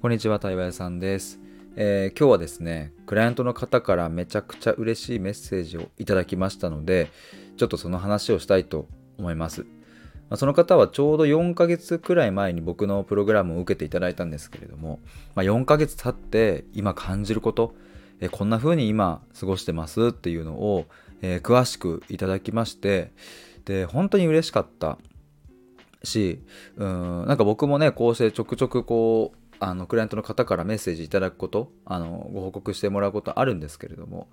[0.00, 1.38] こんにちは、対話屋さんです、
[1.76, 7.10] えー今日はですね、クライアントの方からめちゃくちゃ嬉しいメッセージをいただきましたので、
[7.58, 9.66] ちょっとその話をしたいと思います。
[10.30, 15.00] まその方はちょうど4ヶ月くらい前に僕のプログラムを受けていただいたんですけれども、
[15.34, 17.74] まあ、4ヶ月経って今感じること、
[18.20, 20.86] えこんな風に今過ごしてますっていうのを、
[21.20, 23.12] えー詳しくいただきまして、
[23.66, 24.96] で、本当に嬉しかった
[26.04, 26.40] し、
[26.76, 34.28] うん、なんか僕もね、こうしてちょくちょくこう、あのクライアントの方からメッセージいただくことあのご報告してもらうことあるんですけれども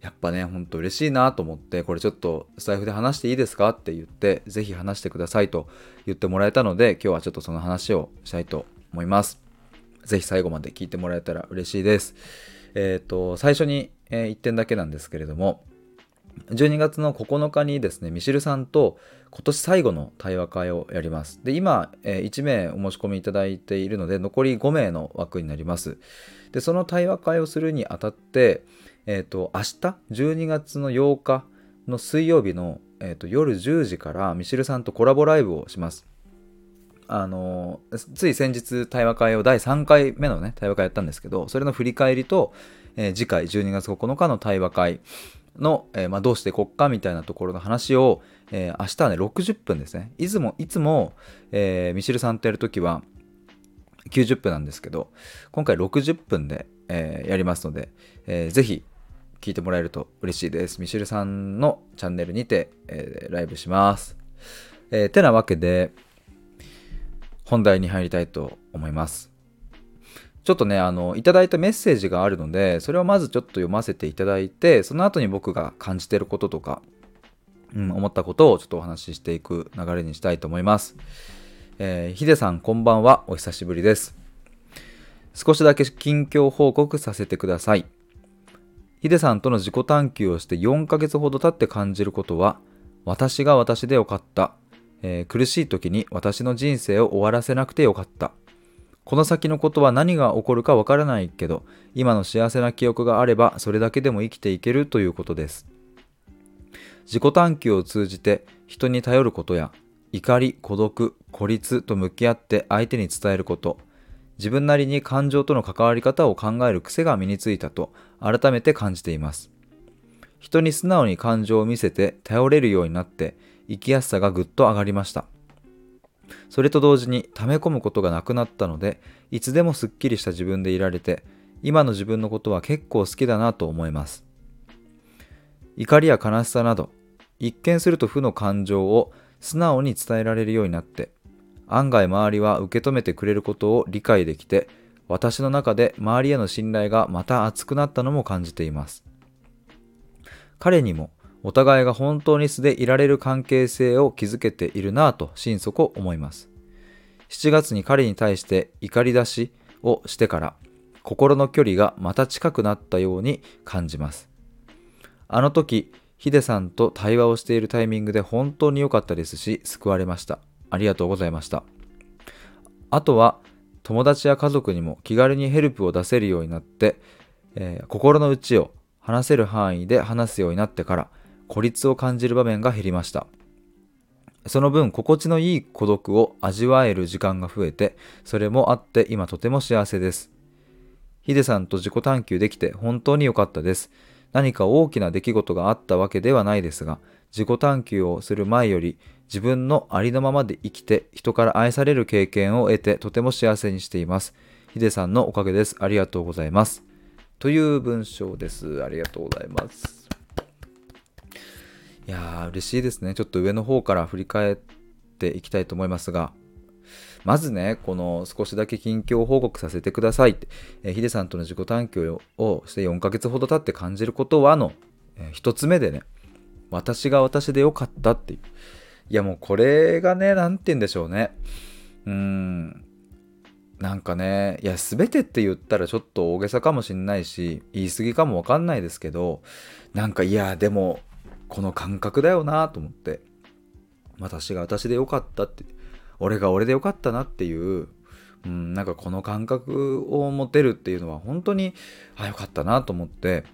[0.00, 5.68] やっぱねほんと嬉しいなと思ってこれちょっとスタイフで話していいですかって言ってぜひ話してくださいと
[6.06, 9.40] 言ってもらえたので今日はちょっとその話をしたいと思います。
[10.04, 12.14] ぜひ最後まで聞いてもらえたら嬉しいです。
[12.74, 15.62] えっ、と最初に、え1点だけなんですけれども
[16.50, 18.98] 12月の9日にですねミシルさんと
[19.30, 21.40] 今年最後の対話会をやります。
[21.44, 25.98] で今、え1名お申し込みいただいているので残り5名の枠になります。
[26.52, 28.64] でその対話会をするにあたって
[29.06, 29.66] えっ、と明日
[30.10, 31.44] 12月の8日
[31.88, 36.06] の水曜日の、えー、と夜10時からミシルさんとコラボライブをします。
[37.12, 37.80] あの
[38.14, 42.52] つい先日対話会を第3回目のね対話会やったんですけどそれの振り返りと、
[42.96, 45.00] えー次回12月9日の対話会。
[45.60, 50.12] の、えーまあ、どうしてこっかみたいなところの話を、えー明日はね60分ですね。
[50.18, 51.12] いつもいつも、
[51.52, 53.02] えーミシルさんとやるときは
[54.10, 55.10] 90分なんですけど
[55.52, 57.90] 今回60分で、えやりますので、
[58.26, 58.82] えーぜひ
[59.40, 60.80] 聞いてもらえると嬉しいです。
[60.80, 64.16] ミシルさんのチャンネルにて、えライブします、
[64.90, 65.92] えてなわけで
[67.44, 69.29] 本題に入りたいと思います。
[70.50, 76.82] ちょっとね、あの、いただいたメッセージがあるので、それをまずちょっと読ませていただいて、その後に僕が感じてることとか、
[77.72, 80.96] うん、思ったことをちょっとお話ししていく流れにしたいと思います。
[81.78, 83.22] えーヒデさん、こんばんは。
[83.28, 84.16] お久しぶりです。
[85.34, 87.86] 少しだけ近況報告させてください。
[89.02, 92.58] ヒデさんとの自己探求をして4ヶ月ほど経って感じることは、
[93.04, 94.54] 私が私でよかった。
[95.02, 98.32] えー苦しい時に私の人生を終わらせなくてよかった。
[99.10, 101.64] この先のことは何が起こるかわからないけど、
[101.96, 105.66] 今の幸せな記憶があればそれだけでも生きていけるということです。
[107.06, 109.72] 自己探求を通じて人に頼ることや、
[110.12, 113.78] 怒り、孤独、孤立と向き合って相手に伝えること、
[114.38, 119.50] 自分なりに感情との関わり方を考える癖が身についたと改めて感じています。
[120.38, 123.36] 人に素直に感情を見せて頼れるようになって
[123.68, 125.24] 生きやすさがぐっと上がりました。
[126.48, 131.24] それと同時に溜め込むことがなくなったので、いつでもすっきりした自分でいられて、
[131.62, 134.24] 今の自分のことは結構好きだなと思います。
[135.76, 136.90] 怒りや悲しさなど、
[137.38, 141.10] 一見すると負の感情を素直に伝えられるようになって、
[141.66, 144.68] 案外周りは受け止めてくれることを理解できて、
[145.08, 149.04] 私の中で周りへの信頼がまた厚くなったのも感じています。
[150.58, 151.10] 彼にも
[151.42, 156.50] お互いが本当に素でいられる関係性を築けているなぁと心底思います。
[157.28, 159.52] 7月に彼に対して怒り出し
[159.82, 160.54] をしてから
[161.02, 164.28] 心の距離がまた近くなったように感じます。
[165.28, 170.38] あの時、ヒデさんと対話をしているタイミングで本当に良かったですし、救われました。
[170.68, 171.62] ありがとうございました。
[172.90, 173.38] あとは、
[173.82, 177.00] 友達や家族にも気軽にヘルプを出せるようになって、
[177.54, 181.10] えー心の内を話せる範囲で話すようになってから、
[181.50, 183.26] 孤立を感じる場面が減りました。
[184.46, 190.30] その分、心地のいい孤独を味わえる時間が増えて、それもあって今とても幸せです。
[191.22, 193.90] ヒデさんと自己探求できて本当に良かったです。
[194.32, 197.00] 何か大きな出来事があったわけではないですが、
[197.32, 204.34] 自己探求をする前より自分のありのままで生きて人から愛される経験を得てとても幸せにしています。
[204.72, 205.74] ヒデさんのおかげです。
[205.80, 206.84] ありがとうございます。
[207.40, 208.84] という文章です。
[208.84, 209.99] ありがとうございます。
[212.06, 213.14] いやー、嬉しいですね。
[213.14, 214.56] ちょっと上の方から振り返っ
[215.18, 216.32] ていきたいと思いますが、
[217.24, 220.48] まずね、この少しだけ近況報告させてくださいって、
[220.82, 224.72] えーヒデさんとの自己探求をして4ヶ月ほど経って感じることはの、
[225.16, 226.02] えー一つ目でね、
[226.70, 228.40] 私が私でよかったっていう。
[229.10, 231.36] いやもうこれがね、なんて言うんでしょうね。
[232.06, 232.84] うーん。
[233.78, 239.42] なんかね、いや、すべてって言ったらちょっと大げさかもしんないし、言い過ぎかもわかんないですけど、
[239.94, 241.00] なんかいや、でも、
[241.50, 243.20] この感覚だよなと思って、
[244.18, 245.64] 私が私でよかったって、
[246.18, 247.88] 俺が俺でよかったなっていう、
[248.46, 251.74] うん、なんかこの感覚を持てるっていうのは本当に、
[252.16, 253.44] あ、よかったなと思って、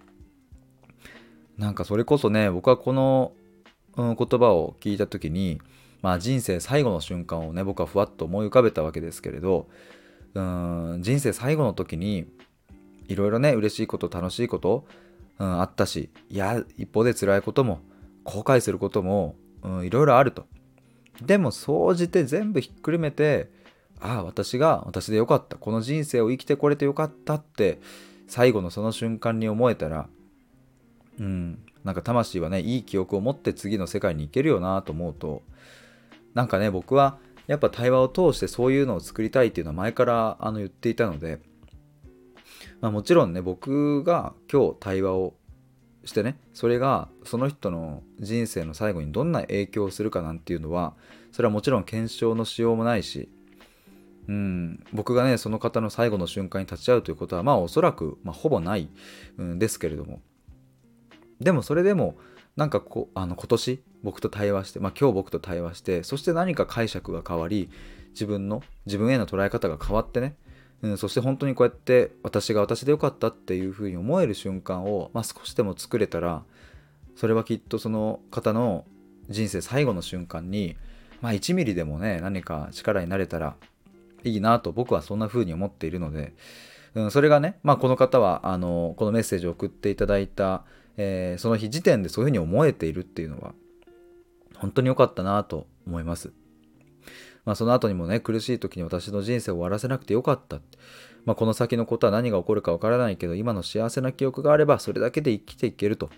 [1.57, 3.33] なんかそれこそね、僕はこの、
[3.97, 5.61] 言葉を聞いた時に、
[6.03, 9.69] まあ人生最後の瞬間をね、僕はふわっと思い浮かべたわけですけれど、
[10.35, 12.27] うん人生最後の時に
[13.09, 14.87] いろいろね嬉しいこと楽しいこと、
[15.39, 17.81] うん、あったしいや一方で辛いことも
[18.25, 20.47] 後悔することも、うん、いろいろあると。
[21.23, 23.51] でも総じて全部ひっくるめて
[24.01, 25.57] ああ私が私でよかった。
[25.57, 27.81] この人生を生きてこれてよかったって
[28.27, 30.09] 最後のその瞬間に思えたら
[31.19, 35.43] うんなんか魂はねいい記憶を持って次の世界に行けるよなと思うと
[36.35, 41.39] なんかね僕はやっぱ対話を通してそういうのを作りたいっていうのは前からあの言っていたので、
[42.81, 45.35] まあ、もちろんね僕が今日対話を
[46.05, 50.95] してねそれがその人の人生の最後にどんな影響をするかなんていうのは
[51.33, 53.29] それはもちろん検証のしようもないし
[54.29, 58.89] うん、僕がねその方の最後の瞬間に立ち会うということはまあおそらく、まあ、ほぼない、
[59.41, 60.21] ん、ですけれども。
[61.41, 62.17] でもそれでも
[62.57, 67.69] なんかこあの今年僕と対話して、まあ、今日僕と対話してそして何か解釈が変わり
[68.11, 70.37] 自分の自分への捉え方が変わってね、
[70.83, 76.43] うん、そして本当にこうやって私が私でよかったっていうふうに思える瞬間を、まあ、少しでも作れたら
[77.15, 78.85] それはきっとその方の
[79.29, 80.77] 人生最後の瞬間に、
[81.21, 83.57] まあ、1ミリでもね何か力になれたら
[84.23, 86.35] いいなと僕はそんな風に思っているので、
[86.95, 90.65] うん、それがね、まあ、この方はあのこのメッセージを送っていただいた、
[90.97, 93.55] えー、その日時点でそういう風に思えているっていうのは
[94.57, 96.33] 本当に良かったなと思います。
[97.47, 100.59] まあ、その後にもね苦しい時に私の人生を終わらせなくてよかった。
[101.25, 106.11] まあ、この先のことは何が起こるかわからないけど今の幸せな記憶があればそれだけで生きていけると。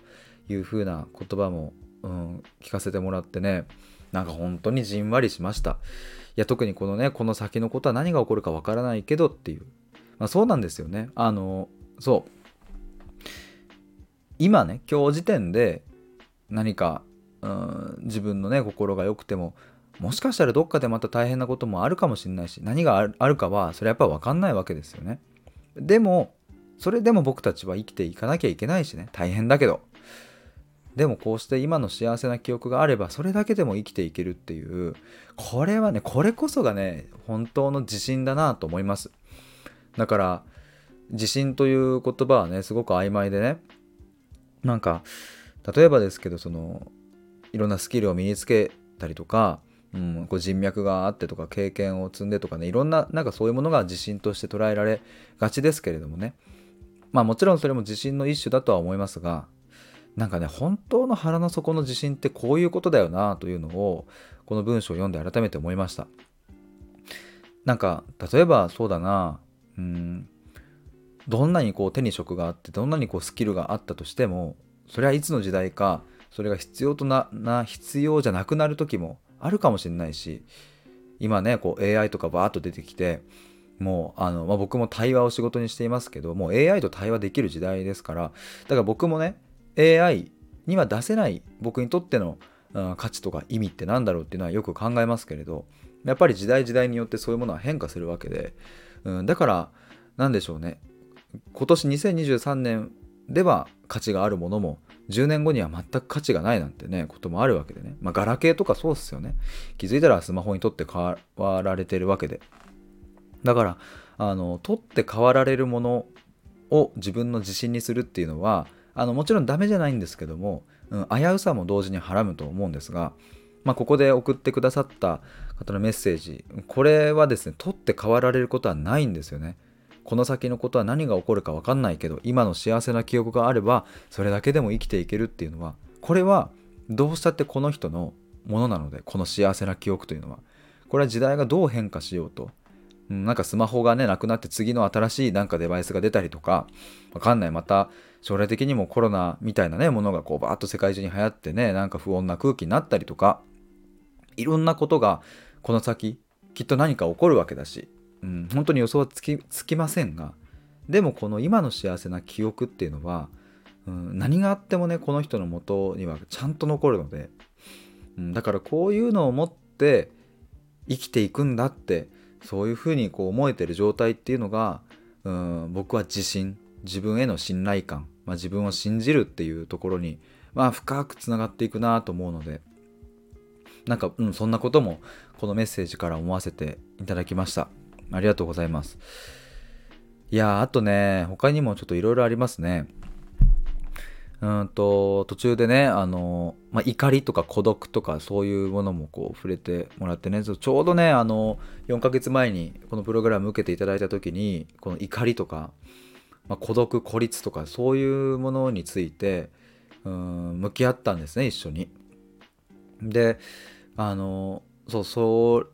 [0.49, 1.73] いう風な言葉も、
[2.03, 3.65] うん、聞かせてもらってね。
[4.11, 5.77] なんか本当にじんわりしました。
[6.35, 9.61] いや特にこのねこの先のことは何が起こるかわからないけどっていう、
[10.17, 11.09] まあ、そうなんですよね。
[11.13, 12.31] あのそう。
[14.39, 15.83] 今ね今日時点で
[16.49, 17.03] 何か
[17.41, 19.53] うん自分のね心が良くても
[19.99, 25.19] もしかしたらどっかでまた大変なこともあるかもしれないし何があるかはそれやっぱ分かんないわけですよね。
[25.75, 26.33] でも
[26.77, 29.09] それでも僕たちは生きていかなきゃいけないしね。
[29.11, 29.81] 大変だけど。
[30.95, 34.95] でもこうして今の幸せな記憶があればそれだけでも生きていけるっていう。
[35.35, 39.11] これはねこれこそがね本当の自信だなと思います。
[39.97, 40.43] だから
[41.11, 43.59] 自信という言葉はねすごく曖昧でね。
[44.63, 45.03] なんか
[45.75, 46.89] 例えばですけどその
[47.51, 49.59] いろんなスキルを身につけたりとか、
[49.93, 55.01] うん、こう人脈があってとか経験を積んでとかねいろんななんかそういうものが自信として捉えられ
[55.39, 56.33] がちですけれどもね。
[57.11, 59.47] まあもちろんそれも自信の一種だとは思いますが
[60.15, 64.05] なんかね本当の腹の底の自信ってこういうことだよなというのを
[64.45, 66.07] この文章を読んで改めて思いました。
[67.65, 69.39] なんか例えばそうだな
[69.77, 70.29] うん
[71.27, 74.55] どんなにこう手に職があってどんなにこうスキルがあったとしても
[74.87, 76.01] それはいつの時代か
[76.31, 80.43] それが必要となな必要じゃなくなる時もあるかもしれないし
[81.19, 83.21] 今ねこう AI とかバーッと出てきて
[83.79, 88.29] もうあの、まあ、僕も対話を仕事にしていますけどもう AI と対話できる時代ですからだ
[88.69, 89.39] から僕もね
[89.77, 90.31] AI
[90.67, 92.37] には出せない僕にとっての、
[92.73, 95.65] うん、価値とか意味って何だろうっていうのはよく考えますけれど
[96.05, 98.53] やっぱり時代時代によってそういうものは変化するわけで、
[99.03, 99.69] うん、だから
[100.17, 100.79] 何でしょうね。
[101.53, 102.91] 今年2023年
[103.29, 107.95] では価値があるものも10年後には全く価値がないなんてねこともあるわけでね。
[108.01, 109.35] まあガラケーとかそうっすよね。
[109.77, 112.41] 気づいたらスマホにとって変わられてるわけで。
[113.43, 113.77] だから
[114.17, 116.05] あの取って変わられるもの
[116.69, 123.13] を自分の自信にするっていうのはあのもちろんダメじゃないんですけども、うん、危うさも同時にはらむと思うんですが、
[123.63, 125.21] まあ、ここで送ってくださった
[125.57, 129.57] 方のメッセージこれはですね取って変わられることはないんですよね。
[130.03, 136.49] この先のことは何が起こるか分かんないけど今の幸せな記憶があればそれだけでも生きていけるっていうのはこれは
[136.89, 138.13] どうしたってこの人の
[138.45, 140.39] ものなのでこの幸せな記憶というのは。
[140.89, 142.49] これは時代がどう変化しようと。
[143.09, 146.67] うん、なんかスマホがねなくなって次の新しいなんかデバイスが出たりとか
[147.13, 147.51] わかんない。
[147.51, 147.89] また
[148.21, 153.41] 将来的にもコロナみたいなねものがこうバーッと世界中に流行ってねなんか不穏な空気になったりとか
[154.35, 155.21] いろんなことが
[155.61, 156.19] この先
[156.53, 157.87] きっと何か起こるわけだし、
[158.23, 160.33] うん、本当に予想はつきつきませんが
[160.87, 163.29] でもこの今の幸せな記憶っていうのは、
[163.87, 167.29] うん、何があってもねこの人のもとにはちゃんと残るので、
[168.17, 170.09] うん、だからこういうのを持って
[170.89, 172.09] 生きていくんだって
[172.43, 174.81] そういうふうにこう思えてる状態っていうのが
[175.23, 180.19] うん僕は自信自分への信頼感、まあ、自分を信じるっていうところに、
[180.53, 182.61] まあ、深くつながっていくなと思うので
[183.85, 184.99] なんか、うん、そんなことも
[185.39, 187.69] このメッセージから思わせていただきました。
[188.11, 188.97] ありがとうございます
[190.31, 192.87] いやあとね他にもちょっといろいろありますね
[194.41, 205.71] うんと途中でねあの、まあ、怒りとか孤独とかそういうものもこう触れてもらってねちょうどねあの4ヶ月前にこのプログラム受けていただいた時にこの怒りとか、
[206.47, 209.49] まあ、孤独孤立とかそういうものについて
[210.05, 211.89] うん向き合ったんですね一緒に。
[213.01, 213.39] で
[213.97, 215.65] あのそうそ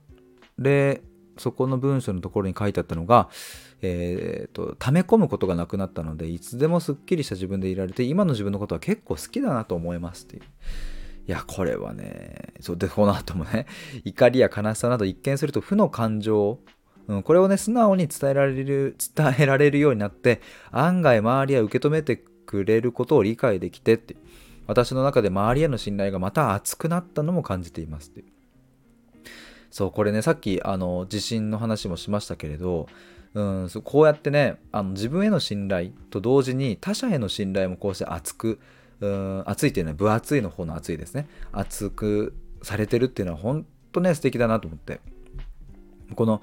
[0.58, 1.02] れ
[1.38, 3.30] そこの文章のところに書いてあったのが
[3.82, 10.42] えーと、溜め込むことがなくなったのでいつでもすっきりした自分でいられて今の自分のことは結構好きだなと思いますっていう。
[11.28, 13.66] いやこれはねそうでこの後もね
[14.06, 16.60] 怒りや悲しさなど一見すると負の感情
[17.08, 24.16] うん、これをね素直に伝えられる伝えられるようになって案外周りは受け止めてくれることを理解できてって
[24.66, 28.24] 私の中で周りへの信頼がまた熱くなったのも感じていますって
[29.76, 32.88] そうこれねさっきあの地震の話もしましたけれど
[33.34, 38.60] うんそうこうやってねあの自分への信頼と同時に他者への信頼もこうして厚く
[39.02, 41.28] うん厚いっていうのは分厚いの方の厚いですね。
[41.52, 45.02] 厚くされてるっていうのは本当ね素敵だなと思って。
[46.16, 46.42] この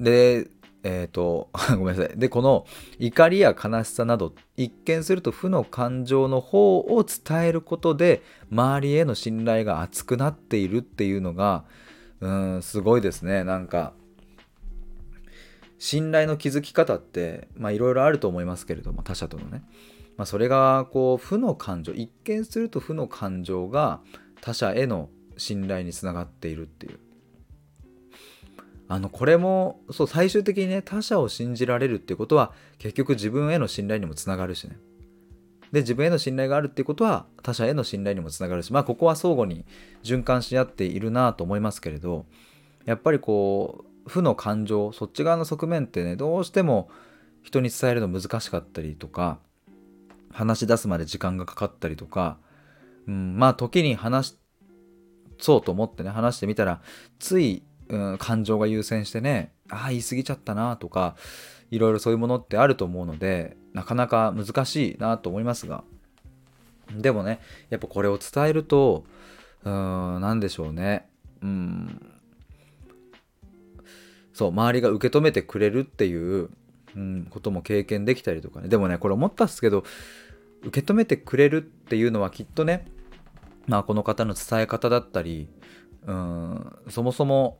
[0.00, 0.48] で
[0.82, 2.18] えっ、ー、とごめんなさい。
[2.18, 2.66] でこの
[2.98, 11.62] 怒りや悲しさなど一見すると負の感情の方を伝えることで周りへの信頼が厚くなっているっていうのが
[12.20, 13.44] うんすごいですね。
[13.44, 13.94] なんか
[15.78, 19.62] 信頼の築き方っていろいろあると思いますけれども他者とのね、
[20.18, 24.00] まあ、それがこう負の感情一見すると負の感情が
[24.42, 25.08] 他者への
[25.38, 26.98] 信頼につながっているっていう。
[28.88, 34.78] あのこれもそう最終的にね他者を信じられるっていうことは結局自分への信頼にもつながるしね。
[35.72, 39.64] で自分への信頼があるっていうことは他者への信頼にもつながるしまあここは相互に
[40.02, 42.26] 循環し合っているなと思いますけれど
[42.84, 46.88] やっぱりこう負の感情そっち側の側面ってねどうしても
[47.42, 49.38] 人に伝えるの難しかったりとか
[50.32, 52.38] 話し出すまで時間がかかったりとか、
[53.06, 54.36] うん、まあ時に話
[55.38, 56.80] そうと思ってね話してみたら
[57.18, 61.16] つい、うん、感情が優先してねああ言い過ぎちゃったなとか
[61.70, 65.84] いろいろそういうものってあると思うのでなかなか難しいなと思いますが。
[66.96, 69.04] でもねやっぱこれを伝えると
[69.64, 71.08] うん何でしょうね。
[71.42, 72.06] うん。
[74.32, 76.48] そう周りが受け止めてくれるっていう、
[76.96, 78.68] うん、ことも経験できたりとかね。
[78.68, 79.84] でもねこれ思ったんですけど
[80.62, 82.86] 受け止めてくれるっていうのはきっとね
[83.66, 85.48] まあこの方の伝え方だったり
[86.06, 87.58] うんそもそも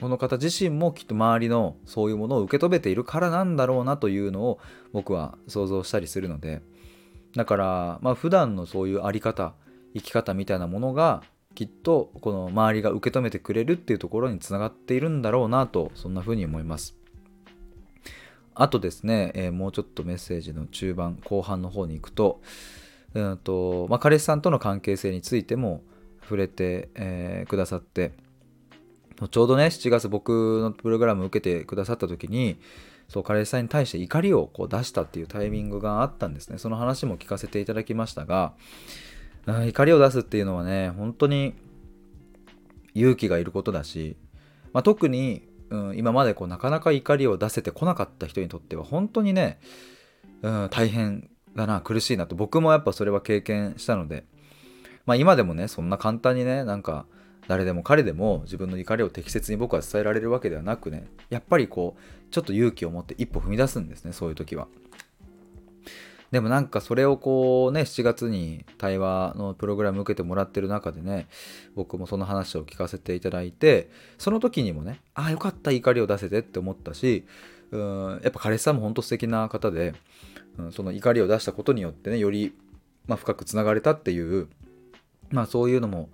[0.00, 4.58] この方自身もきっと周りのそういうものを受け止めているからなんだろうなというのを
[4.92, 6.62] 僕は想像したりするので
[7.36, 9.54] だからまあ普段のそういうあり方
[9.94, 11.22] 生き方みたいなものが
[11.54, 16.96] きっとこの周りが受け止めてくれるっていうところにつながっているんだろうなとそんな風に思います。
[18.56, 22.40] あとですね、えー、もうちょっとメッセージの中盤後半の方に行くと,、
[23.12, 25.82] うんとまあ、彼氏さんとの関係性についても
[26.22, 28.12] 触れて、えー、くださって
[29.30, 32.58] ちょうどね7月僕のプログラム受けてくださった時に
[33.08, 36.58] そう彼氏さんに対して怒りをこう出したっていうタイミングがあったんですね。
[36.58, 38.54] その話も聞かせていただきましたが
[39.46, 41.54] 怒りを出すっていうのはね本当に
[42.94, 44.16] 勇気がいることだし、
[44.72, 49.58] まあ、特に、うん、今までこうなかなか怒りを出せてこなかった人にとっては本当にね、
[50.42, 54.24] うん、大変だな苦しいなと僕もやっぱそれは経験したので、
[55.06, 57.06] まあ、今でもねそんな簡単にねなんか
[57.48, 64.66] 誰でも彼でも自分の怒りを適切に僕は伝えられるわけではなくねやっぱりこうちょっと勇気を持って一歩踏み出すんですねそういう時は。
[66.30, 71.28] でもなんかそれをこうね7月に対話のプログラム受けてもらってる中でね
[71.76, 77.24] 僕もその話を聞かせていただいてその時にもねああよかった怒りを出せてって思ったし
[77.70, 79.94] うんやっぱ彼氏さんも本当素敵な方で、
[80.58, 82.52] うん、その怒りを出したことによってねより、
[83.06, 84.48] まあ、深くつながれたっていう
[85.30, 86.08] まあそういうのも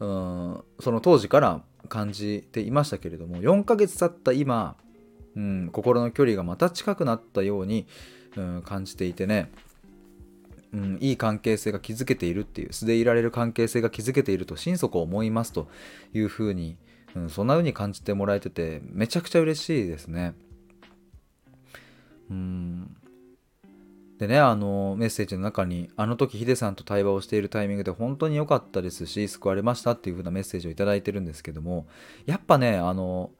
[0.00, 4.76] うんその当時から感じていましたけれども4ヶ月経った今、
[5.36, 7.86] うん、心の距離がまた近くなったように、
[8.36, 9.50] うん、感じていてね
[10.72, 15.68] うん、いい関係性が築けているっていう素でいられる関係性が築けていると心底思いますと
[16.12, 16.76] いうふうに、
[17.14, 20.34] うん、そんな風に感じてもらえててめちゃくちゃ嬉しいですね。
[22.28, 22.96] うん
[24.26, 31.86] でねあのメッセージの中にあの時ヒデさんと対話をしているタイミングで本当に良かったですし救われましたっていう風なメッセージを頂いてるんですけども
[32.24, 33.32] やっぱねあの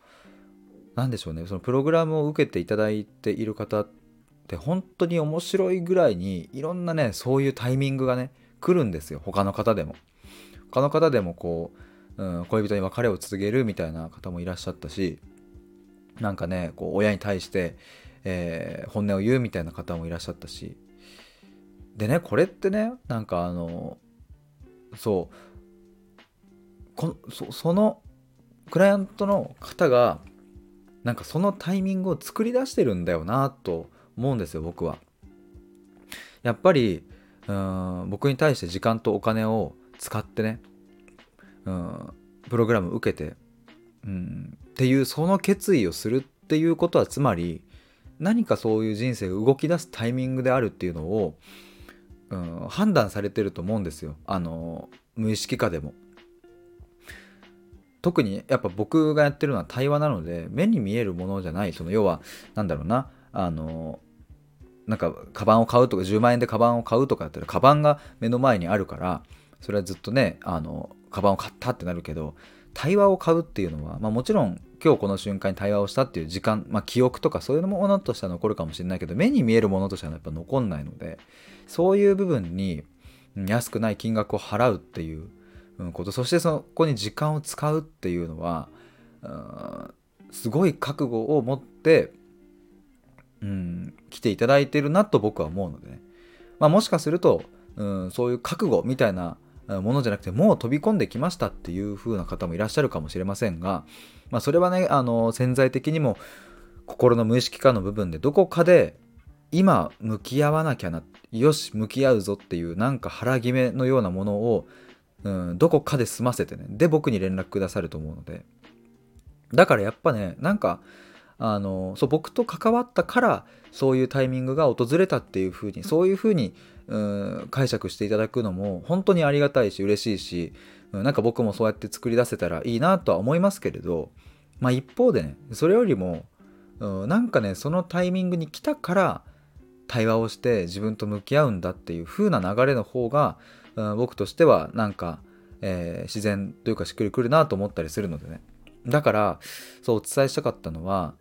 [0.94, 3.88] 何でしょうねそのプログラムを受けていただいている方っ
[4.46, 9.96] て本当に面白いぐらいにいろんなねそういうタイミングがね来るんですよ他の方でも。
[10.70, 11.72] 他の方でもこ
[12.18, 15.20] う、うん、恋人に別れを告げるみたいな方もいらっしゃったし
[16.20, 17.76] なんかねこう親に対して、
[18.24, 20.76] えー、本音を言うみたいな方もいらっしゃったし
[21.96, 23.98] でねこれってねなんかあの
[24.96, 25.34] そう
[26.96, 28.00] こそその
[28.70, 30.20] クライアントの方が
[31.02, 34.98] なんかそのタイミングを作り出してるんだよなと思うんですよ僕は。
[36.42, 37.04] やっぱり
[37.46, 40.60] うん僕に対して時間とお金を使ってね
[41.64, 42.12] うん
[42.48, 43.34] プログラム受けて
[44.06, 47.62] うんっていうその決意をするっていうことはつまり
[48.24, 51.34] 何かそういう人生が動き出すタイミングであるっていうのを、
[52.30, 55.92] うん、判断されてると思うんですよあの無意識下でも。
[58.00, 62.20] 特にやっぱ僕がやってるのは対話なので目に見えるものじゃないその要は
[62.54, 63.98] 何だろうなあの
[64.86, 69.22] なんかカバンを買うとか10万円でカバンを買うとかだったらカバンが目の前にあるから
[69.62, 72.34] それはずっとねあのカバンを買ったってなるけど
[72.74, 81.18] 対話を買うっていうのは、まあ、もちろん今日この瞬間に対話をしたっていう時間、まあ、記憶とかそういうものとしては残るかもしれないけど目に見えるものとしてはやっぱ残んないので
[81.66, 82.82] そういう部分に
[83.34, 85.28] 安くない金額を払うっていう
[85.94, 86.12] こと。
[86.12, 88.68] そしてそこに時間を使うっていうのは
[90.30, 92.12] すごい覚悟を持って
[93.40, 96.00] うん来ていただいてるなと僕は思うのでね、
[96.58, 97.42] まあ、もしかすると
[97.76, 103.84] うんそういう覚悟みたいなものじゃなくてもう飛び込んできましたっていう風な方もいらっしゃるかもしれませんが、
[104.34, 106.18] まあ、それはねあの潜在的にも
[106.86, 108.96] 心の無意識化の部分でどこかで
[109.52, 114.66] 今向き合わなきゃなよし向き合うぞっていうなんか腹決めのようなものを、
[115.22, 118.44] うん、どこかで済ませてねで僕に連絡くださると思うので。
[119.52, 120.80] だからやっぱねなんか
[121.38, 126.54] あのそう僕と関わったからそういうタイミングが訪れたっていう風にそういう風に
[126.88, 130.52] うん解釈していただくのも本当にありがたいし嬉しいし、
[131.02, 134.10] なんか僕もそうやって作り出せたらいいなとは思いますけれど、
[134.60, 136.24] まあ、一方でねそれよりも、
[136.80, 139.22] うん、なんかねそのタイミングに来たから
[139.86, 143.38] 対話をして自分と向き合うんだっていう風な流れの方が、
[143.76, 145.18] うん、僕としてはなんか、
[145.60, 148.40] えー、自然というかしっくりくるなと思ったりするのでね。
[148.86, 149.40] だから
[149.82, 151.14] そうお伝えしたかったのは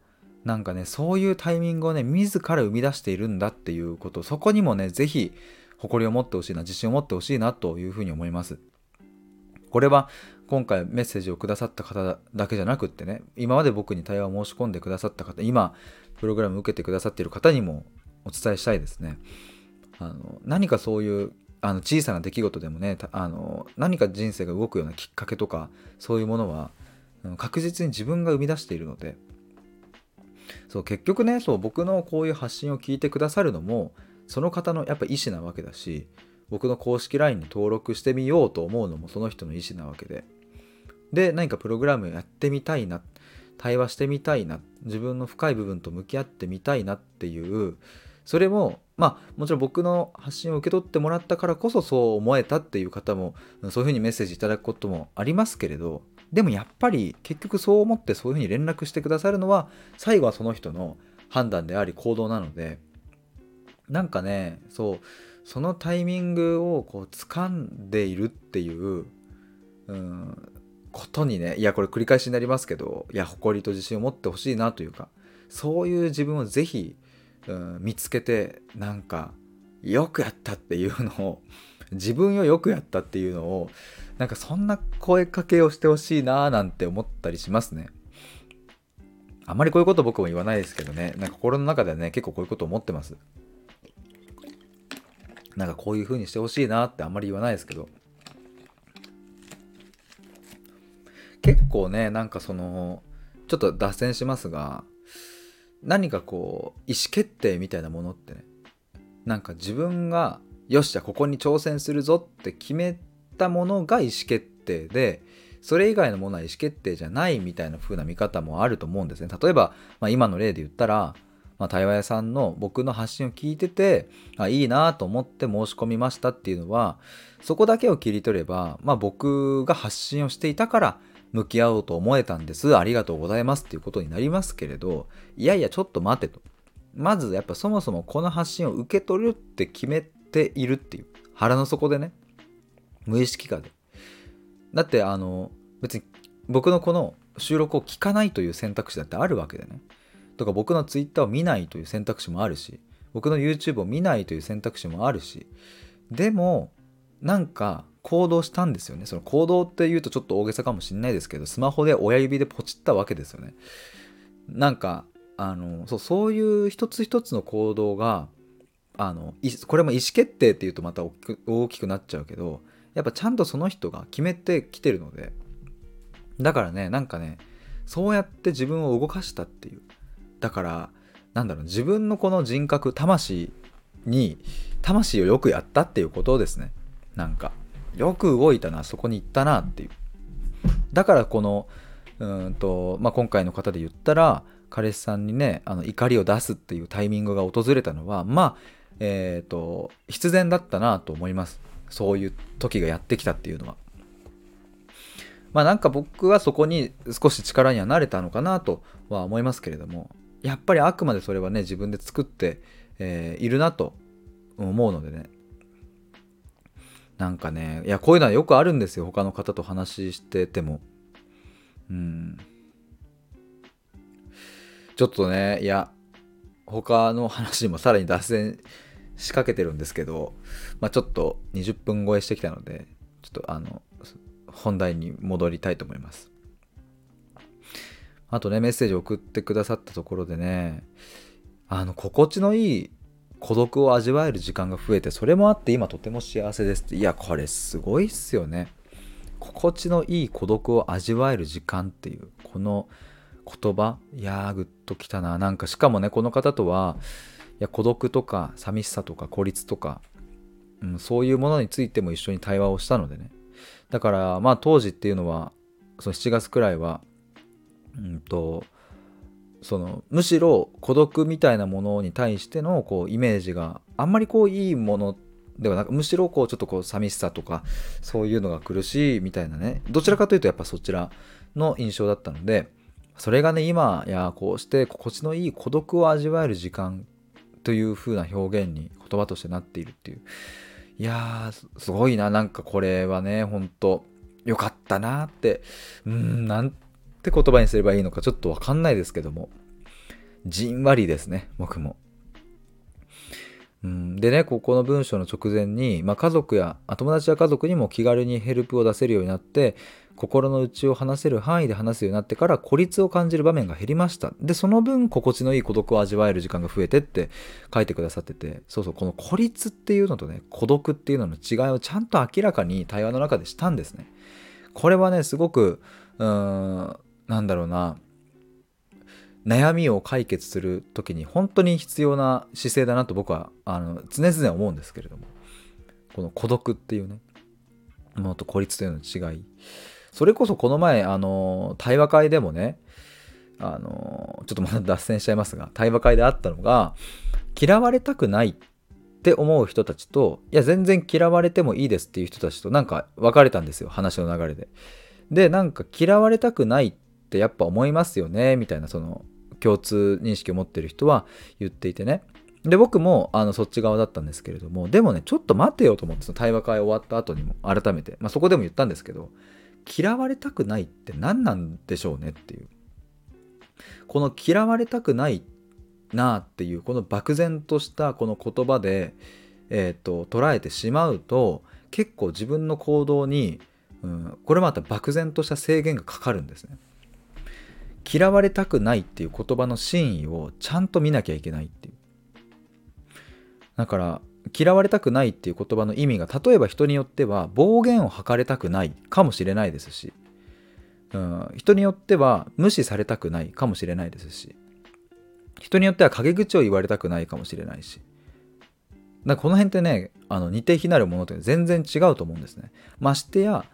[0.43, 5.31] なんかねそういうタイミングをね自ら生み出しているんだっていうことそこにもね是非
[5.77, 8.59] 誇りを持ってほしいな自信を持ってほしいなというふうに思います。
[9.73, 10.07] これは
[10.45, 15.73] 今回メッセージをくださった方だけじゃなくってね今まで僕に対話を申し込んでくださった方今
[16.19, 17.83] プログラム受けてくださっている方にも
[18.23, 19.17] お伝えしたいですね。
[19.97, 21.31] あの何かそういう
[21.61, 26.69] あの小さな出来事でもねあの何か人生が動くようなきっかけとかそういうものは
[27.37, 29.15] 確実に自分が生み出しているので
[30.69, 33.91] そう結局ねそう僕のこういう発信を聞いてくださるのも
[34.27, 36.05] その方のやっぱ意思なわけだし
[36.49, 40.23] 僕の公式 LINE に登録してみようと思うのもその人の意思なわけで。
[41.11, 43.01] で何かプログラムやってみたいな
[43.57, 47.77] 対話してみたいな自分の深い部分と向き合ってみたいなっていう
[48.25, 53.35] それもまあもちろん僕の発信を受け取ってもらったからこそそう思えたっていう方も
[53.69, 56.01] そういうふうにメッセージいただくこともありますけれど
[56.31, 60.97] でもやっぱり結局そう思ってそういうふうに連絡してくださるのは最後はその人の
[61.29, 62.79] 判断であり行動なので
[63.87, 64.99] なんかねそう
[65.45, 69.05] そのタイミングをこう掴んでいるっていう
[69.87, 70.51] うん
[70.91, 75.09] ことにねいやこれ繰り返しになりますけどいや誇りと自信を持ってほしいなというか
[75.49, 76.95] そういう自分をぜひ、
[77.47, 79.31] うん、見つけてなんか
[79.81, 81.41] よくやったっていうのを
[81.91, 83.69] 自分をよくやったっていうのを
[84.17, 87.87] なんかそんな声かけをしてほしいなーなんて思ったりしますね。
[89.45, 93.17] あまりこういうこと僕も言わないですけどね、なんか心の中ではね、結構こういうこと思ってます。
[95.55, 97.87] なんかこういう風にしてほしいなってあんまり言わないですけど。
[101.41, 103.03] 結構ね、なんかその、
[103.47, 104.83] ちょっと脱線しますが、
[105.83, 108.45] 何かこう、意思決定みたいなものってね、
[109.25, 110.39] なんか自分が、
[110.69, 112.97] よし、じゃここに挑戦するぞって決め
[113.37, 115.21] たものが意思決定で
[115.63, 119.29] それ以外のものは意思決定じゃないみたいな風な見方もあると思うんですね。
[119.41, 121.15] 例えば、まあ、今の例で言ったら、
[121.63, 126.97] まあ、対話屋さんの僕の発信を聞いててあいいなと思って申し込みましたっていうのは
[127.41, 130.97] そこだけを切り取れば、まあ、僕が発信をしていたから
[131.31, 132.75] 向き合おうと思えたんです。
[132.75, 136.41] ありがとうございますっていうことになりますけれどいやいやちょっと待てと。
[136.93, 142.11] まずやっぱそもそもこの発信を受け取るって決めているっていう腹の底でね。
[143.05, 143.71] 無意識化で。
[144.73, 145.49] だってあの
[145.81, 146.03] 別に
[146.49, 149.79] 僕のこの収録を聞かないという選択肢だってあるわけでね。
[150.37, 152.79] とか僕の Twitter を見ないという選択肢もあるし
[153.13, 155.47] 僕の YouTube を見ないという選択肢もあるし
[156.11, 156.71] でも
[157.21, 159.05] なんか行動したんですよね。
[159.05, 163.53] その行動っていうとちょっと大げさかもしんないですけどスマホで親指でポチったわけですよね。
[164.49, 165.05] なんか
[165.37, 168.27] あのそうそういう一つ一つの行動が
[168.97, 169.33] あの
[169.67, 171.03] これも意思決定っていうとまた
[171.47, 172.61] 大きくなっちゃうけど
[172.93, 175.31] やっぱちゃんとその人が決めてきてるので
[176.39, 177.37] だからねなんかね
[177.85, 179.81] そうやって自分を動かしたっていう。
[180.43, 180.89] だから
[181.33, 183.53] なんだろう自分のこの人格魂
[184.05, 184.37] に
[184.81, 186.73] 魂をよくやったっていうことですね。
[187.15, 187.53] なんか
[187.95, 189.89] よく動いたなそこに行ったなっていう。
[190.91, 191.65] だからこの
[192.19, 198.61] うんと、まあ、今回の方で言ったら彼氏さんにねあの怒りを出すっていうタイミングが訪れたのはまあ
[198.99, 201.61] えっ、ー、と必然だったなと思います。
[201.89, 203.75] そういう時がやってきたっていうのは。
[205.53, 210.09] まあなんか僕はそこに少し力にはなれたのかなとは思いますけれども。
[210.43, 212.61] やっぱりあくまでそれはね自分で作って、
[212.99, 213.93] えー、いるなと
[214.57, 215.29] 思うのでね。
[217.17, 219.05] なんかねいやこういうのはよくあるんですよ。
[219.05, 220.81] 他の方と話してても。
[221.89, 222.37] うん。
[224.95, 225.89] ちょっとねいや
[226.65, 228.59] 他の話もさらに脱線
[229.15, 230.33] 仕掛けてるんですけど、
[230.81, 232.87] まあ、ちょっと20分超えしてきたので
[233.21, 233.81] ちょっとあの
[234.47, 236.32] 本題に戻りたいと思います。
[238.33, 240.81] あとねメッセージ送ってくださったところでね
[241.67, 242.89] あの心地のいい
[243.39, 246.95] 孤独を味わえる時間が増えてそれもあって今とても幸せですって。
[246.95, 248.73] いやこれすごいっすよね。
[249.37, 252.87] 心地のいい孤独を味わえる時間っていうこの
[253.45, 255.37] 言葉いやーグッときたな。
[255.37, 256.97] なんかしかもねこの方とは
[257.59, 260.01] いや孤独とか寂しさとか孤立とか、
[260.81, 263.29] うん、そういうものについても一緒に対話をしたのでね。
[263.91, 265.51] だからまあ当時っていうのは
[265.99, 267.01] その7月くらいは
[267.97, 268.63] うんと
[269.61, 275.17] そのむしろ孤独みたいなものに対してのこうイメージがあんまりこういいもの
[275.57, 277.63] ではなくむしろこうちょっとこう寂しさとか
[278.01, 279.81] そういうのが苦しいみたいなね。
[279.89, 281.11] どちらかというとやっぱそちら
[281.55, 282.67] の印象だったので
[283.17, 287.05] それがね今やこうして心地のいい孤独を味わえる時間
[287.63, 290.21] という風な表現に言葉としてなっているっていう。
[290.99, 294.05] いやーすごいななんかこれはねほんと
[294.45, 295.61] よかったなって。
[296.05, 296.73] うんなん
[297.23, 299.49] って言葉にすればいいのかちょっとわかんないですけども。
[300.45, 301.95] じんわりですね僕も。
[303.81, 309.75] うん、でねここの文章の直前に、まあ、家族や友達や家族にも気軽にヘルプを出せるようになって
[310.15, 314.33] 心の内を話せる範囲で話すようになってから孤立を感じる場面が減りました。
[314.41, 317.29] でその分心地のいい孤独を味わえる時間が増えてって
[317.73, 318.61] 書いてくださってて。
[318.67, 324.11] そうそうこの孤立っていうのとね孤独っていうのの違いをちゃんと明らかに対話の中でしたんですね。
[324.73, 325.81] これはねすごく
[326.19, 327.97] うーんなんだろうな。
[329.45, 335.25] 悩みを解決する時に本当に必要な姿勢だなと僕はあの常々思うんですけれども。
[336.15, 337.19] この孤独っていうね。
[338.15, 339.43] ものと孤立というのの違い。
[340.11, 342.77] それこそこの前あの対話会でもね
[343.59, 346.93] あのちょっとまた脱線しちゃいますが対話会であったのが
[347.59, 348.55] 嫌われたくないっ
[349.23, 354.67] て思う人たちといや全然嫌われてもいいですっていう人たちとなんか分かれたんですよ話の流れで。
[355.31, 357.02] でなんか嫌われたくないって
[357.33, 359.25] ってやっぱ思いますよねみたいなその
[359.59, 361.25] 共通認識を持ってる人は
[361.59, 362.21] 言っていてね。
[362.63, 369.31] で僕もあのそっち側だったんですけれどもでもねちょっと待てよと思ってその対話会終わった後にも改めて、まあ、そこでも言ったんですけど
[369.97, 372.67] 嫌われたくないって何なんでしょうねっていう。
[374.07, 375.43] この嫌われたくない
[376.13, 379.13] なっていうこの漠然としたこの言葉で、
[379.69, 383.59] えーと、捉えてしまうと結構自分の行動に、
[384.03, 386.77] うん、これまた漠然とした制限がかかるんですね。
[388.11, 391.93] 嫌われたくないっていう言葉の真意をちゃんと見なきゃいけないっていう。
[393.75, 394.21] だから
[394.57, 400.13] 嫌われたくないっていう言葉の意味が例えば人によっては暴言を吐かれたくないかもしれないですし、
[401.13, 404.55] うん、人によっては無視されたくないかもしれないですし
[405.59, 408.01] 人によっては陰口を言われたくないかもしれないし
[409.25, 412.71] だこの辺ってねあの似て非なるものって全然違うと思うんですね。
[412.99, 413.65] ましてや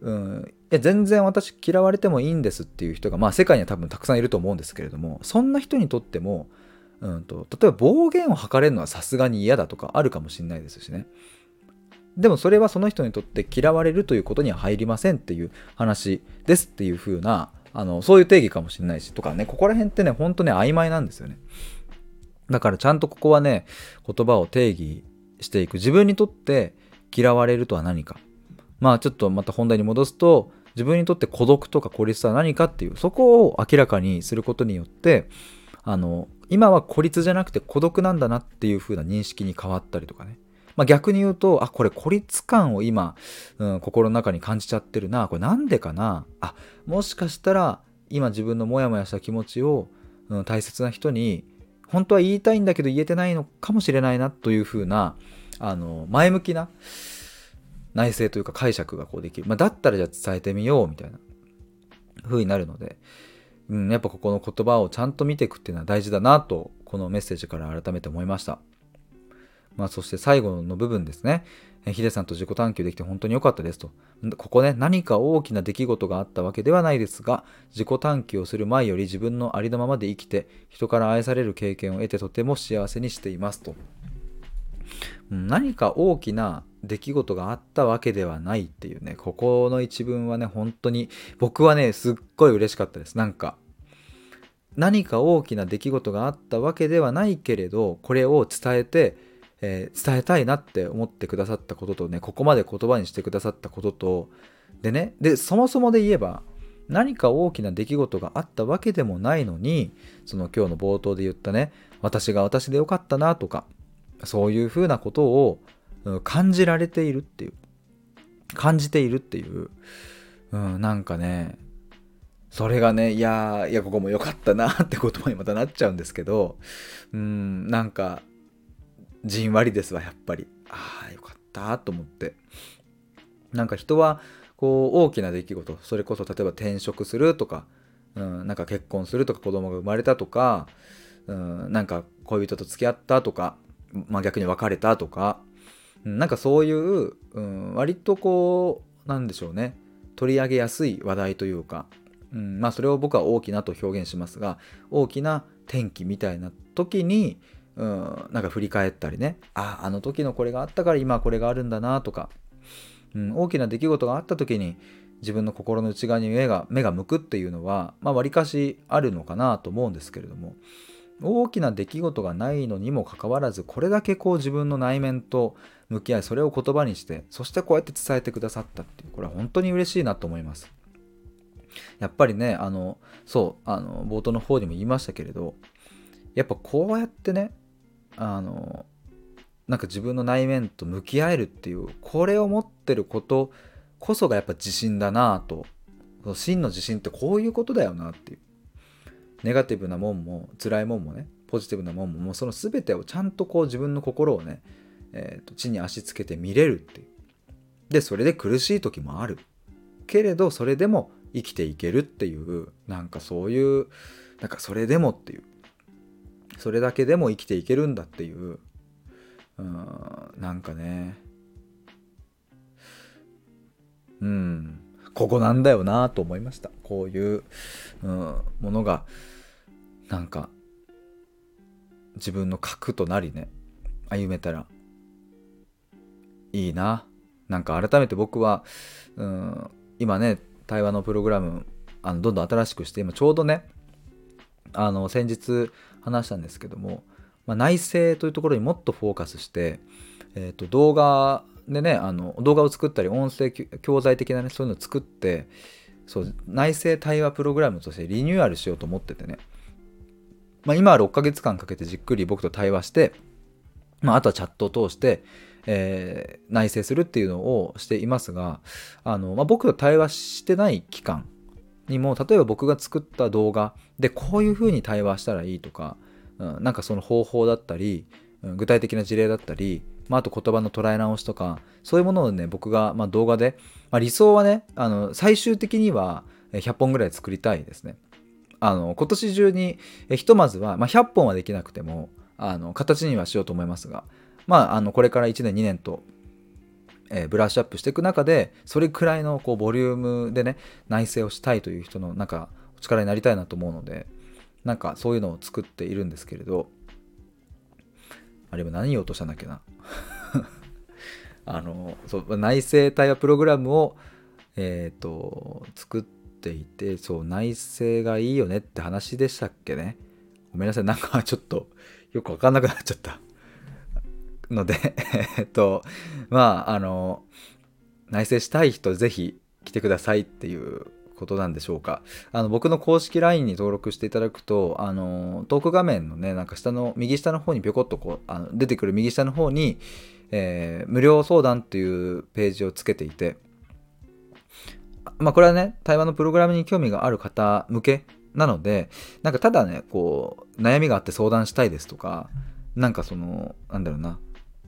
[0.00, 6.48] うん、いや全然私嫌われてもいいんですっていう人が、まあ、世界には多分たくさんいると思うんですけれどもそんな人にとっても、
[7.00, 11.06] うんと、例えば暴言を吐かれるのはさすがに嫌だとかあるかもしれないですしね。
[12.16, 21.38] でもそれはその人にとって嫌われるということには入りませんっていう話ですっていう風なあのそういう定義かもしれないしとかねここら辺ってねほんとね曖昧なんですよね。
[22.50, 23.66] だからちゃんとここはね
[24.04, 25.04] 言葉を定義
[25.40, 25.74] していく。
[25.74, 26.74] 自分にとって
[27.16, 28.18] 嫌われるとは何か。
[28.80, 35.28] まあちょっとまた本題に戻すと自分にとって孤独とか孤立とは何かっていうそこを明らかにすることによって
[35.82, 40.38] あの今は孤立じゃなくて孤独なんだなっていう風な認識に変わったりとかね、
[40.76, 43.16] まあ、逆に言うとあこれ孤立感を今、
[43.58, 46.24] うん、心の中に感じちゃってるなこれなんでかな？
[46.40, 46.54] あ
[46.86, 49.88] もしかしたら今自分のモヤモヤした気持ちを、
[50.28, 51.44] うん、大切な人に
[51.88, 55.16] 本当は言いたいんだけど言えてないのかもしれないなというふうな
[55.58, 56.68] あの前向きな
[57.98, 61.18] 内政というか解釈がこうできる、まあ、だったらじゃあ伝えてみようみたいな
[62.22, 62.96] 風になるので、
[63.68, 68.60] うん、やっぱここの言葉をちゃんと見ていくっていうのは大事だなとこのメッセージから改めて思いました。
[69.76, 71.44] まあ、そして最後の部分ですね。
[71.86, 73.92] ヒデさんと自己探求できて本当に良かったですと。
[74.36, 83.76] ここね、何か大きな出来事があったわけではないですが、自己探求をする前より自分のありのままで生きて、人から愛される経験を得てとても幸せにしていますと。
[85.30, 93.16] 何か大きな出来事があったわけではないっていうね、ここの一文はね、本当に僕はね、すっごい嬉しかったです。
[93.16, 93.56] なんか、
[94.76, 99.16] 何か大きな出来事があったわけではないけれど、これを伝えて、
[99.60, 104.30] えー、伝えたいなって思ってくださったこととね、ここまで言葉にしてくださったことと、
[104.82, 106.42] でね、で、そもそもで言えば、
[106.88, 109.92] 何か大きな出来事があったわけでもないのに、
[110.24, 113.64] その今日の冒頭で言ったね、私が私でよかったなとか、
[114.24, 115.60] そういうふうなことを
[116.24, 117.52] 感じられているっていう、
[118.54, 119.70] 感じているっていう、
[120.52, 121.56] うん、なんかね、
[122.50, 126.56] それがね、いやいや、ここも良かったなって言葉にまたなっちゃうんですけど、
[127.12, 128.22] うん、なんか、
[129.24, 130.46] じんわりですわやっぱり。
[130.70, 132.34] ああよかったと思って。
[133.52, 134.20] なんか人は
[134.56, 137.64] こう大きな出来事それこそ例えば転職するとか、
[138.14, 140.66] うん、なんか結婚するとか子供が生まれたとか、
[141.26, 143.56] うん、なんか恋人と付き合ったとか、
[143.92, 145.40] まあ、逆に別れたとか、
[146.04, 149.76] なんかそういう、うん、割とこうなんでしょうね。
[150.16, 151.86] 取り上げやすい話題というか、
[152.32, 154.58] うん、まあそれを僕は大きなと表現しますが
[154.90, 157.38] 大きな転機みたいな時に
[157.78, 159.38] うん、なんか振り返ったりね。
[159.54, 162.28] ああの時のこれがあったから今これがあるんだなとか、
[163.14, 164.76] うん、大きな出来事があった時に
[165.20, 170.56] 自分の心の内側に目が目が向くっていうのはまあ割かしあるのかなと思うんですけれども。
[171.22, 175.56] 大きな出来事がないのにもかかわらずこれだけこう自分の内面と
[175.88, 180.70] 向き合いそれを言葉にしてそしてこうやって伝えてくださったっていうこれは本当に嬉しいなと思います。
[181.98, 185.54] やっぱりねあのそうあの冒頭の方にも言いましたけれど
[186.34, 187.52] やっぱこうやってね
[188.16, 188.86] あの
[189.66, 193.50] なんか自分の内面と向き合えるっていうこれを持ってること
[193.98, 195.66] こそがやっぱ自信だなと
[196.34, 198.38] 真の自信ってこういうことだよなっていう。
[199.42, 204.62] ネガティブなもんも辛いもんもねポジティブなもんももうその全てをちゃんとこう自分の心をね、
[205.12, 207.08] えー、と地に足つけて見れるっていう。
[207.88, 209.38] でそれで苦しい時もある。
[210.06, 213.86] けれどそれでも生きていけるっていうなんかそういう
[214.40, 215.42] なんかそれでもっていう。
[216.58, 218.58] それだけでも生きていけるんだっていう。
[219.58, 221.16] うんなんかね。
[224.20, 224.80] うん。
[225.18, 226.70] ここなんだよなと思いました。
[226.84, 227.42] こういう、
[228.04, 229.02] うん、ものが
[230.08, 230.48] なんか
[232.14, 233.48] 自分の核となりね
[234.10, 234.64] 歩めたら
[236.52, 237.04] いいな。
[237.48, 238.62] なんか改めて僕は、
[239.16, 241.66] うん、今ね対話のプログラム
[242.00, 243.66] あのどんどん新しくして今ちょうどね
[244.72, 247.02] あの先日話したんですけども、
[247.44, 249.80] まあ、内政というところにもっとフォーカスして、
[250.36, 255.48] えー、と動画でねあの動画を作ったり音声教材的なねそういうのを作って
[256.06, 259.38] そう内政対話プログラムとしてリニューアルしようと思っててね、
[260.64, 263.12] まあ、今は6ヶ月間かけてじっくり僕と対話して、
[264.00, 265.22] まあ、あとはチャットを通して、
[265.66, 268.60] えー、内政するっていうのをしていますが
[269.04, 271.26] あの、まあ、僕と対話してない期間
[271.88, 275.98] にも例えば僕が作った動画でこういうふうに対話したらいいとか、
[276.38, 278.06] うん、なんかその方法だったり、
[278.42, 283.58] 具体的な事例だったり、まあ、あと言葉の捉え直しとかそういうものをね僕がまあ動画で、
[283.90, 287.96] まあ、理想はねあの最終的には100本ぐらい作りたいですね。
[288.60, 289.78] あの今年中に
[290.10, 294.02] ひとまずは、まあ、100本はできなくてもあの形にはしようと思いますが、
[294.48, 296.02] まあ、あのこれから1年2年と
[297.10, 300.56] えー、ブラッシュアップしていく中でそれくらいのこうボリュームでね
[300.88, 304.06] 内省をしたいという人のなんかお力になりたいなと思うので
[304.64, 306.68] なんかそういうのを作っているんですけれど
[308.50, 309.60] あれは何言おうとしたんだっけな
[311.46, 313.96] あのそう内政対話プログラムを
[314.56, 319.96] えっ、ー、と作っていてそう内政がいいよねって話でしたっけね。
[320.52, 320.84] ごめんなさい。
[320.84, 321.68] なんかちょっと
[322.12, 323.20] よくわかんなくなっちゃった。
[324.50, 324.94] ので
[325.36, 325.82] えっと、
[326.30, 327.22] まあ、あの、
[328.10, 330.86] 内省したい人ぜひ来てくださいっていう
[331.18, 332.02] ことなんでしょうか。
[332.32, 339.78] あの僕の公式 LINE に登録していただくと、あのトーク画面のね、なんか下の、右下の方にぴょこっとこう、あの出てくる右下の方に、
[340.30, 343.36] えー、無料相談っていうページをつけていて、
[345.18, 348.04] まあこれはね、対話のプログラムに興味がある方向け
[348.34, 348.88] なので
[349.22, 352.30] なんかただねこう悩みがあって相談したいですとか
[352.76, 354.18] なんかそのなんだろうな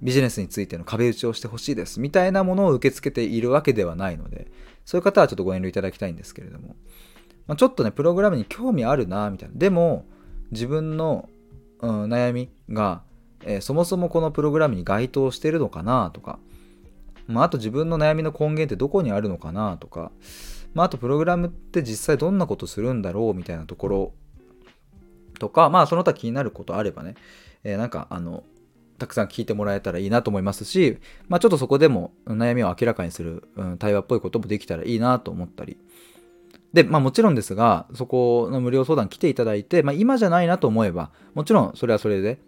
[0.02, 4.50] ビジネスについての壁打ちをしてほしいですみたいなものを受け付けているわけではないので
[4.90, 6.74] そういう方はちょっとご遠慮いただきたいんですけれども、
[7.46, 9.54] まあ、ちょっとねプログラムに興味あるなみたいな。
[9.56, 10.04] でも
[10.50, 11.28] 自分の、
[11.78, 13.04] うん、悩みが、
[13.44, 16.40] えー、そもそもこのプログラムに該当してるのかなとか、
[17.28, 20.10] まあ、あと自分の悩みの根源ってどこにあるのかなとか、
[20.74, 24.12] まあ、あとプログラムって実際どんなことするんだろうみたいなところ。
[25.38, 27.14] とかまあその他気になることあればね、
[27.62, 28.42] えー、なんかあの
[29.00, 35.78] たくさん聞いてもらえたらいいなと思いますし、まあ、ちょっとそこでも悩みを明らかにする、うん、対話っぽいこともできたらいいなと思ったり。
[36.72, 42.38] で、まあもちろんですが、そこの無料相談来ていただいて、まあ今じゃないなと思えば、もちろんそれはそれで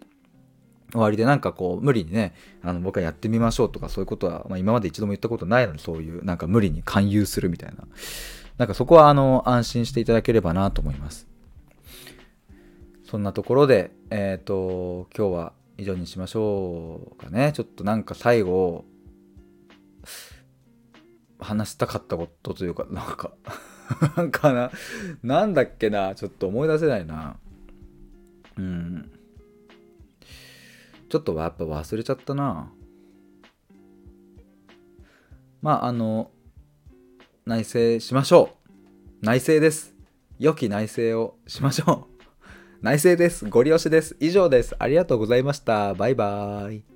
[0.91, 7.87] 終わりでなんかこう無理にね、あの僕はやってみましょうとかそういうことは、まあ、今まで一度も言ったことないのにそういうなんか無理に勧誘するみたいな。
[8.57, 11.27] なんかそこはあの安心していただければなと思います。
[13.13, 17.51] そんなところで、えっ、ー、と、今日は以上にしましょうかね。
[17.53, 18.85] ちょっとなんか最後、
[21.39, 23.33] 話したかったことというか、なんか
[24.17, 24.71] なんかな、
[25.23, 27.37] なんだっけな、ちょっと思い出せないな。
[28.57, 29.11] うん。
[31.09, 32.71] ちょっとやっぱ忘れちゃったな。
[35.61, 36.31] まあ、あの、
[37.45, 38.57] 内省しましょ
[39.21, 39.25] う。
[39.25, 39.93] 内省です。
[40.39, 42.12] 良き内省をしましょう。
[42.83, 43.47] 内政です。
[43.49, 44.17] ご利用しです。
[44.19, 44.75] 以上です。
[44.77, 45.93] ありがとうございました。
[45.93, 46.92] バイバーイ。